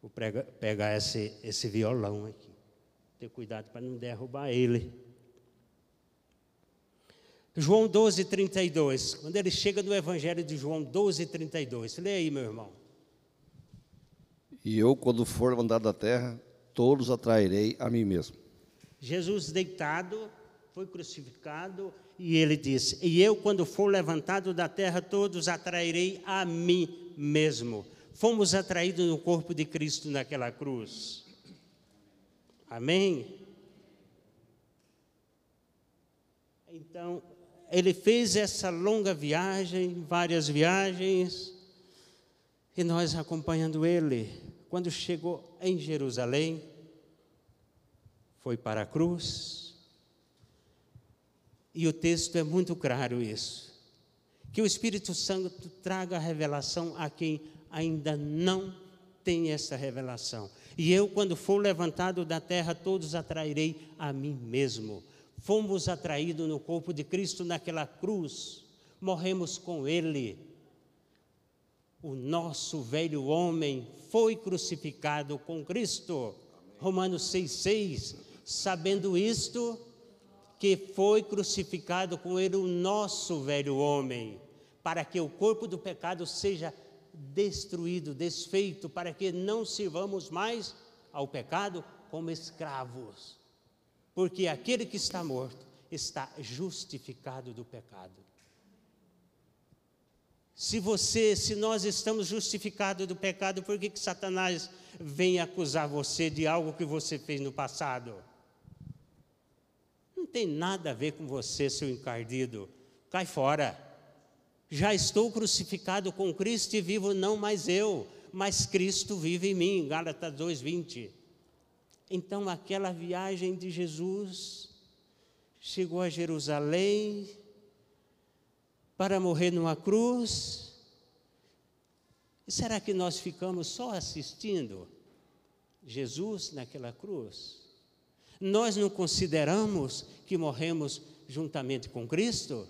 [0.00, 0.10] Vou
[0.58, 2.54] pegar esse, esse violão aqui.
[3.18, 5.09] Ter cuidado para não derrubar ele.
[7.60, 9.14] João 12, 32.
[9.14, 11.98] Quando ele chega no Evangelho de João 12, 32.
[11.98, 12.72] Lê aí, meu irmão.
[14.64, 16.40] E eu, quando for andar da terra,
[16.74, 18.36] todos atrairei a mim mesmo.
[18.98, 20.30] Jesus deitado,
[20.72, 26.44] foi crucificado, e ele disse: E eu, quando for levantado da terra, todos atrairei a
[26.44, 27.86] mim mesmo
[28.20, 31.24] fomos atraídos no corpo de Cristo naquela cruz.
[32.68, 33.34] Amém?
[36.68, 37.22] Então,
[37.70, 41.54] ele fez essa longa viagem, várias viagens,
[42.76, 44.28] e nós acompanhando ele.
[44.68, 46.62] Quando chegou em Jerusalém,
[48.38, 49.74] foi para a cruz,
[51.74, 53.70] e o texto é muito claro isso.
[54.52, 58.74] Que o Espírito Santo traga a revelação a quem ainda não
[59.22, 60.50] tem essa revelação.
[60.76, 65.04] E eu, quando for levantado da terra, todos atrairei a mim mesmo.
[65.40, 68.62] Fomos atraídos no corpo de Cristo naquela cruz,
[69.00, 70.38] morremos com Ele.
[72.02, 76.34] O nosso velho homem foi crucificado com Cristo.
[76.78, 78.16] Romanos 6,6.
[78.44, 79.78] Sabendo isto,
[80.58, 84.38] que foi crucificado com Ele o nosso velho homem,
[84.82, 86.74] para que o corpo do pecado seja
[87.14, 90.74] destruído, desfeito, para que não sirvamos mais
[91.10, 93.39] ao pecado como escravos.
[94.20, 98.12] Porque aquele que está morto está justificado do pecado.
[100.54, 104.68] Se você, se nós estamos justificados do pecado, por que, que Satanás
[105.00, 108.14] vem acusar você de algo que você fez no passado?
[110.14, 112.68] Não tem nada a ver com você, seu encardido.
[113.08, 113.74] Cai fora.
[114.68, 119.88] Já estou crucificado com Cristo e vivo não mais eu, mas Cristo vive em mim.
[119.88, 121.19] Gálatas 2:20.
[122.10, 124.68] Então aquela viagem de Jesus
[125.60, 127.30] chegou a Jerusalém
[128.96, 130.74] para morrer numa cruz.
[132.48, 134.88] E será que nós ficamos só assistindo
[135.86, 137.60] Jesus naquela cruz?
[138.40, 142.66] Nós não consideramos que morremos juntamente com Cristo?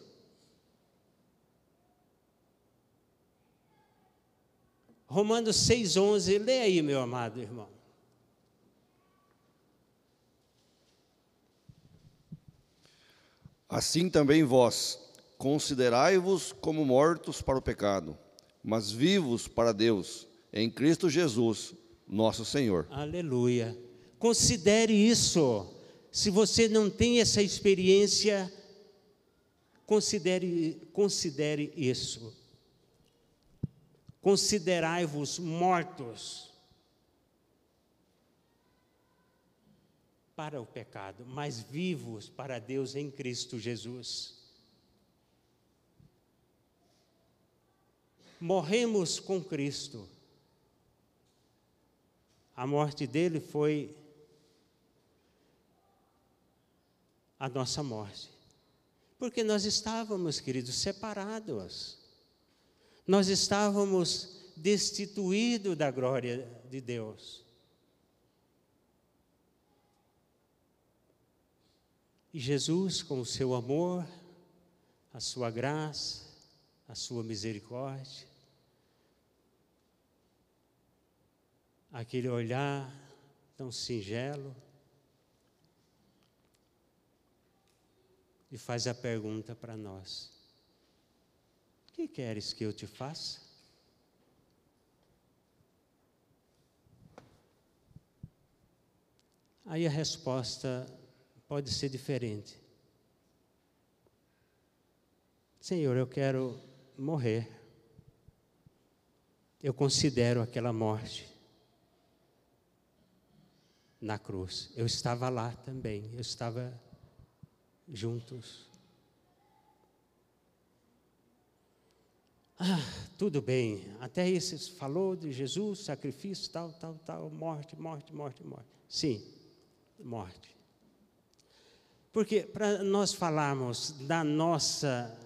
[5.06, 7.79] Romanos 6,11, lê aí, meu amado irmão.
[13.70, 14.98] Assim também vós,
[15.38, 18.18] considerai-vos como mortos para o pecado,
[18.62, 21.72] mas vivos para Deus, em Cristo Jesus,
[22.06, 22.86] nosso Senhor.
[22.90, 23.78] Aleluia.
[24.18, 25.66] Considere isso.
[26.10, 28.52] Se você não tem essa experiência,
[29.86, 32.40] considere, considere isso
[34.20, 36.49] considerai-vos mortos
[40.40, 44.38] para o pecado, mas vivos para Deus em Cristo Jesus.
[48.40, 50.08] Morremos com Cristo.
[52.56, 53.94] A morte dele foi
[57.38, 58.30] a nossa morte.
[59.18, 61.98] Porque nós estávamos, queridos, separados
[63.06, 67.49] nós estávamos destituídos da glória de Deus.
[72.32, 74.06] E Jesus, com o seu amor,
[75.12, 76.24] a sua graça,
[76.86, 78.28] a sua misericórdia,
[81.92, 82.88] aquele olhar
[83.56, 84.54] tão singelo,
[88.52, 90.30] e faz a pergunta para nós:
[91.92, 93.40] que queres que eu te faça?
[99.66, 100.99] Aí a resposta
[101.50, 102.56] pode ser diferente.
[105.60, 106.56] Senhor, eu quero
[106.96, 107.50] morrer.
[109.60, 111.28] Eu considero aquela morte
[114.00, 114.70] na cruz.
[114.76, 116.72] Eu estava lá também, eu estava
[117.88, 118.68] juntos.
[122.56, 122.78] Ah,
[123.18, 128.68] tudo bem, até isso falou de Jesus, sacrifício, tal, tal, tal, morte, morte, morte, morte.
[128.88, 129.20] Sim,
[129.98, 130.59] morte.
[132.12, 135.16] Porque para nós falarmos da nossa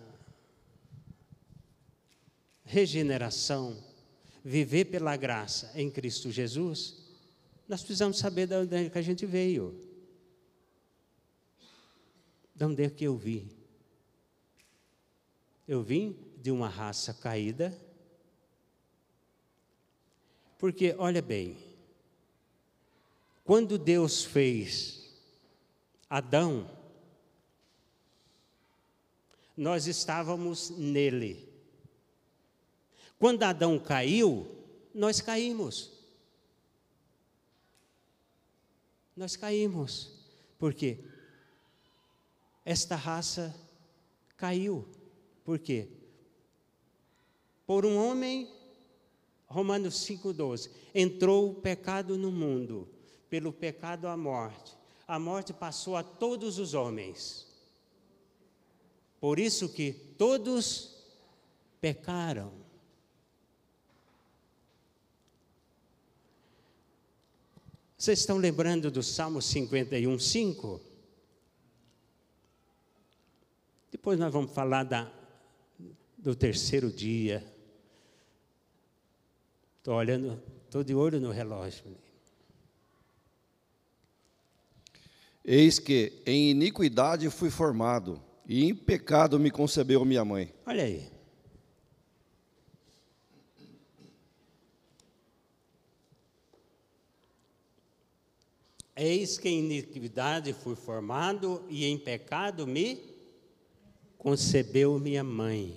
[2.65, 3.83] regeneração,
[4.45, 7.03] viver pela graça em Cristo Jesus,
[7.67, 9.81] nós precisamos saber de onde é que a gente veio.
[12.55, 13.49] De onde é que eu vim?
[15.67, 17.77] Eu vim de uma raça caída.
[20.59, 21.57] Porque, olha bem,
[23.43, 25.05] quando Deus fez
[26.09, 26.71] Adão,
[29.57, 31.49] nós estávamos nele.
[33.19, 34.47] Quando Adão caiu,
[34.95, 35.93] nós caímos.
[39.17, 40.13] Nós caímos.
[40.59, 40.99] Porque
[42.65, 43.55] esta raça
[44.37, 44.87] caiu.
[45.45, 45.89] Por quê?
[47.67, 48.51] Por um homem,
[49.47, 52.89] Romanos 5,12, entrou o pecado no mundo,
[53.31, 54.77] pelo pecado a morte.
[55.07, 57.54] A morte passou a todos os homens.
[59.25, 61.03] Por isso que todos
[61.81, 62.53] pecaram.
[67.97, 70.81] Vocês estão lembrando do Salmo 51, 5?
[73.91, 75.11] Depois nós vamos falar da,
[76.19, 77.43] do terceiro dia.
[79.79, 81.97] Estou olhando, estou de olho no relógio.
[85.43, 90.53] Eis que em iniquidade fui formado, e em pecado me concebeu minha mãe.
[90.67, 91.11] Olha aí.
[98.97, 103.03] Eis que em iniquidade fui formado, e em pecado me
[104.17, 105.77] concebeu minha mãe.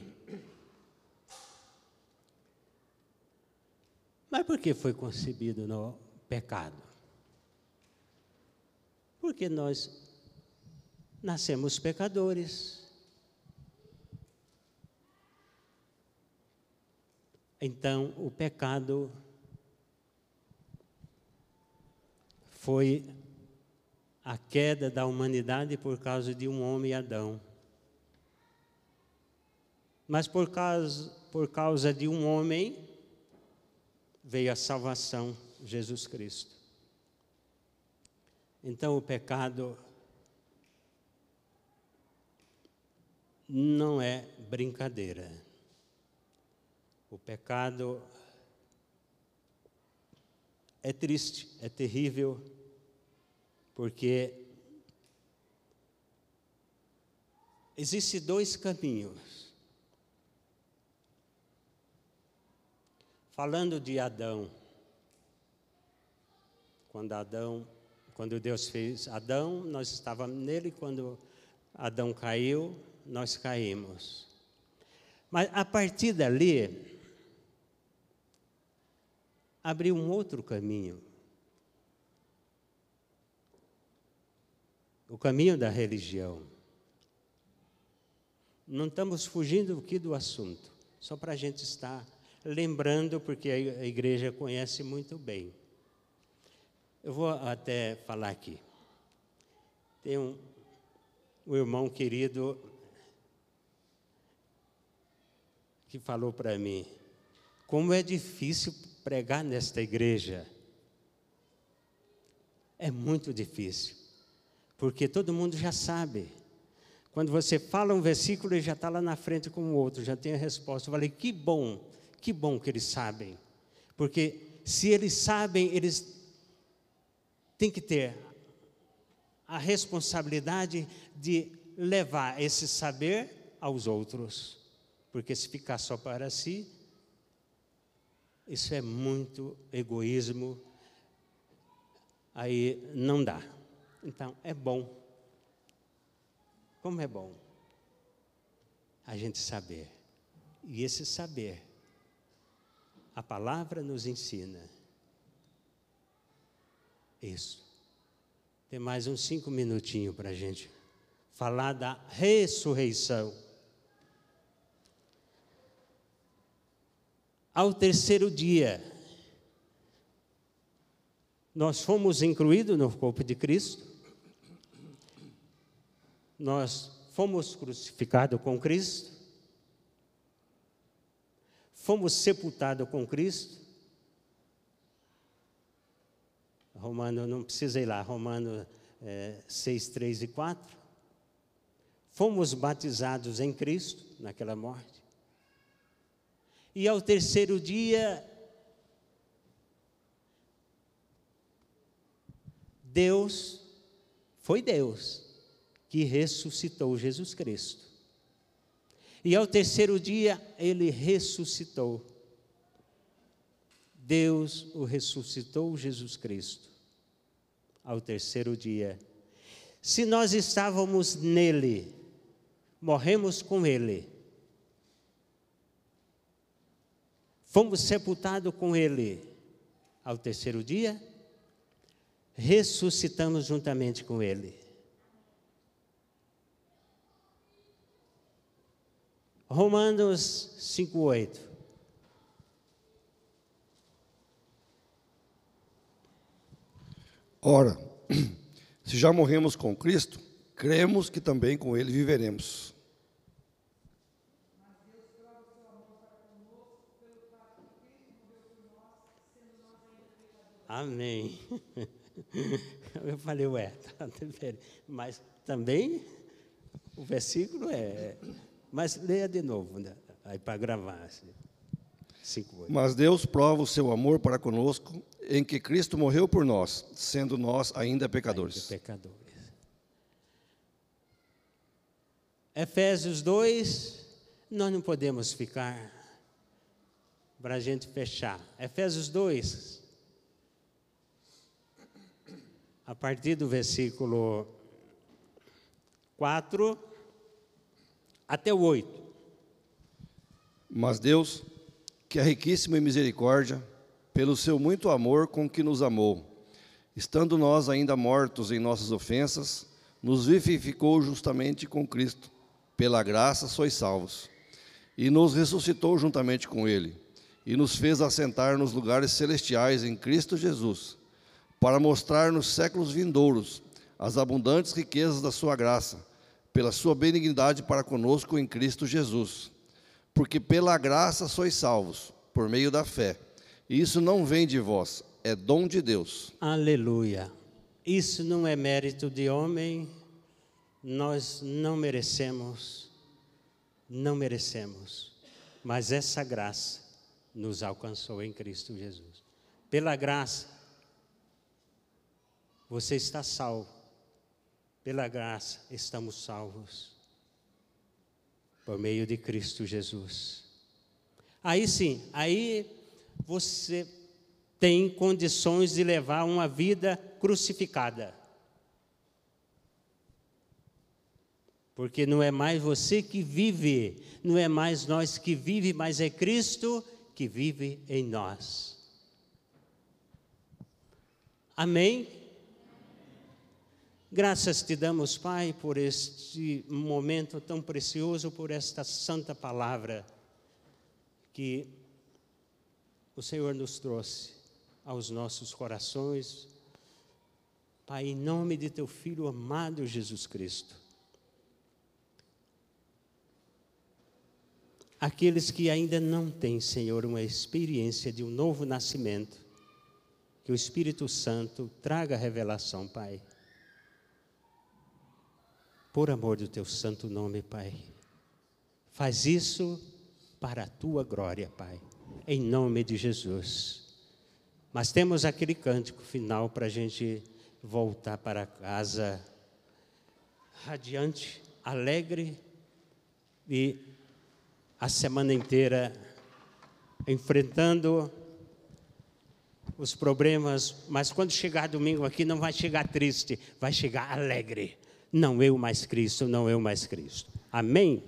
[4.29, 5.97] Mas por que foi concebido no
[6.29, 6.75] pecado?
[9.19, 10.06] Porque nós
[11.21, 12.87] nascemos pecadores.
[17.59, 19.11] Então, o pecado
[22.51, 23.03] foi
[24.23, 27.39] a queda da humanidade por causa de um homem Adão.
[30.07, 32.87] Mas por causa, por causa de um homem,
[34.23, 36.55] veio a salvação, Jesus Cristo.
[38.63, 39.77] Então o pecado
[43.47, 45.31] não é brincadeira.
[47.09, 48.01] O pecado
[50.83, 52.41] é triste, é terrível,
[53.73, 54.33] porque
[57.77, 59.53] existem dois caminhos
[63.31, 64.49] falando de Adão.
[66.89, 67.67] Quando Adão,
[68.15, 71.17] quando Deus fez Adão, nós estávamos nele, quando
[71.73, 72.75] Adão caiu,
[73.07, 74.27] nós caímos.
[75.29, 76.99] Mas a partir dali,
[79.63, 81.01] abriu um outro caminho.
[85.09, 86.43] O caminho da religião.
[88.67, 92.05] Não estamos fugindo aqui do assunto, só para a gente estar
[92.43, 95.53] lembrando, porque a igreja conhece muito bem.
[97.03, 98.59] Eu vou até falar aqui.
[100.03, 100.37] Tem um,
[101.45, 102.57] um irmão querido
[105.89, 106.85] que falou para mim:
[107.65, 108.73] como é difícil
[109.07, 110.45] pregar nesta igreja.
[112.77, 113.95] É muito difícil,
[114.77, 116.29] porque todo mundo já sabe.
[117.11, 120.15] Quando você fala um versículo, ele já está lá na frente com o outro, já
[120.15, 120.89] tem a resposta.
[120.89, 121.79] Eu falei, que bom,
[122.21, 123.39] que bom que eles sabem.
[123.95, 126.13] Porque se eles sabem, eles
[127.57, 128.15] têm que ter
[129.47, 130.85] a responsabilidade
[131.15, 134.56] de levar esse saber aos outros.
[135.17, 136.71] Porque se ficar só para si,
[138.47, 140.61] isso é muito egoísmo,
[142.35, 143.41] aí não dá.
[144.03, 144.95] Então, é bom.
[146.83, 147.35] Como é bom
[149.07, 149.91] a gente saber.
[150.63, 151.63] E esse saber,
[153.15, 154.69] a palavra nos ensina.
[157.19, 157.65] Isso.
[158.69, 160.69] Tem mais uns cinco minutinhos para a gente
[161.33, 163.46] falar da ressurreição.
[167.57, 168.79] Ao terceiro dia.
[171.55, 173.83] Nós fomos incluídos no corpo de Cristo,
[176.37, 179.11] nós fomos crucificados com Cristo,
[181.73, 183.57] fomos sepultados com Cristo.
[186.75, 188.67] Romano, não precisa ir lá, Romano
[189.01, 190.77] é, 6, 3 e 4.
[192.11, 195.06] Fomos batizados em Cristo naquela morte
[196.79, 198.23] e ao terceiro dia,
[202.83, 203.63] Deus,
[204.37, 205.23] foi Deus
[205.89, 207.83] que ressuscitou Jesus Cristo.
[209.25, 212.05] E ao terceiro dia, ele ressuscitou.
[213.95, 216.69] Deus o ressuscitou, Jesus Cristo.
[217.83, 218.99] Ao terceiro dia.
[219.81, 221.91] Se nós estávamos nele,
[222.79, 224.15] morremos com ele
[227.47, 229.23] Fomos sepultados com ele
[230.03, 231.01] ao terceiro dia,
[232.35, 234.53] ressuscitamos juntamente com ele.
[239.49, 241.39] Romanos 5,8.
[247.41, 247.79] Ora,
[248.83, 250.19] se já morremos com Cristo,
[250.53, 252.75] cremos que também com Ele viveremos.
[260.67, 261.39] Amém.
[263.05, 264.09] Eu falei, ué, tá
[264.87, 266.01] mas também
[266.95, 268.17] o versículo é.
[268.71, 269.95] Mas leia de novo, né?
[270.25, 271.01] aí para gravar.
[271.03, 271.27] Assim.
[272.21, 276.85] Cinco, mas Deus prova o seu amor para conosco em que Cristo morreu por nós,
[276.93, 278.63] sendo nós ainda pecadores.
[278.63, 279.17] Ainda pecadores.
[282.53, 284.05] Efésios 2,
[284.49, 285.93] nós não podemos ficar
[287.41, 288.41] para a gente fechar.
[288.59, 289.76] Efésios 2,
[292.87, 294.47] a partir do versículo
[296.15, 296.79] 4
[298.25, 299.03] até o 8.
[300.69, 301.43] Mas Deus,
[302.07, 303.61] que é riquíssimo em misericórdia,
[304.13, 306.47] pelo seu muito amor com que nos amou,
[306.95, 309.67] estando nós ainda mortos em nossas ofensas,
[310.01, 312.31] nos vivificou justamente com Cristo.
[312.77, 314.29] Pela graça sois salvos.
[314.97, 316.95] E nos ressuscitou juntamente com Ele,
[317.45, 320.96] e nos fez assentar nos lugares celestiais em Cristo Jesus
[321.59, 323.61] para mostrar nos séculos vindouros
[323.97, 326.05] as abundantes riquezas da sua graça,
[326.53, 329.51] pela sua benignidade para conosco em Cristo Jesus.
[330.13, 333.19] Porque pela graça sois salvos, por meio da fé.
[333.69, 336.33] E isso não vem de vós, é dom de Deus.
[336.39, 337.31] Aleluia.
[337.85, 339.89] Isso não é mérito de homem,
[340.83, 342.89] nós não merecemos,
[343.89, 345.13] não merecemos,
[345.63, 346.81] mas essa graça
[347.33, 349.23] nos alcançou em Cristo Jesus.
[349.69, 350.47] Pela graça,
[352.69, 353.75] você está salvo.
[354.83, 356.91] Pela graça estamos salvos.
[358.65, 360.43] Por meio de Cristo Jesus.
[361.43, 362.65] Aí sim, aí
[363.25, 363.87] você
[364.59, 368.13] tem condições de levar uma vida crucificada.
[371.75, 376.09] Porque não é mais você que vive, não é mais nós que vive, mas é
[376.09, 378.77] Cristo que vive em nós.
[381.55, 382.07] Amém?
[384.09, 390.05] Graças te damos, Pai, por este momento tão precioso, por esta santa palavra
[391.33, 391.67] que
[393.17, 394.31] o Senhor nos trouxe
[394.85, 396.47] aos nossos corações.
[397.85, 400.73] Pai, em nome de teu Filho amado Jesus Cristo.
[405.01, 409.37] Aqueles que ainda não têm, Senhor, uma experiência de um novo nascimento,
[410.45, 413.21] que o Espírito Santo traga revelação, Pai
[415.97, 417.73] por amor do teu santo nome, Pai.
[418.91, 419.81] Faz isso
[420.39, 421.81] para a tua glória, Pai,
[422.27, 423.97] em nome de Jesus.
[424.71, 427.23] Mas temos aquele cântico final para a gente
[427.63, 429.19] voltar para casa
[430.65, 432.37] radiante, alegre
[433.49, 433.75] e
[434.79, 435.91] a semana inteira
[437.07, 438.11] enfrentando
[439.75, 444.77] os problemas, mas quando chegar domingo aqui não vai chegar triste, vai chegar alegre
[445.11, 447.31] não eu mais Cristo, não eu mais Cristo.
[447.51, 448.03] Amém?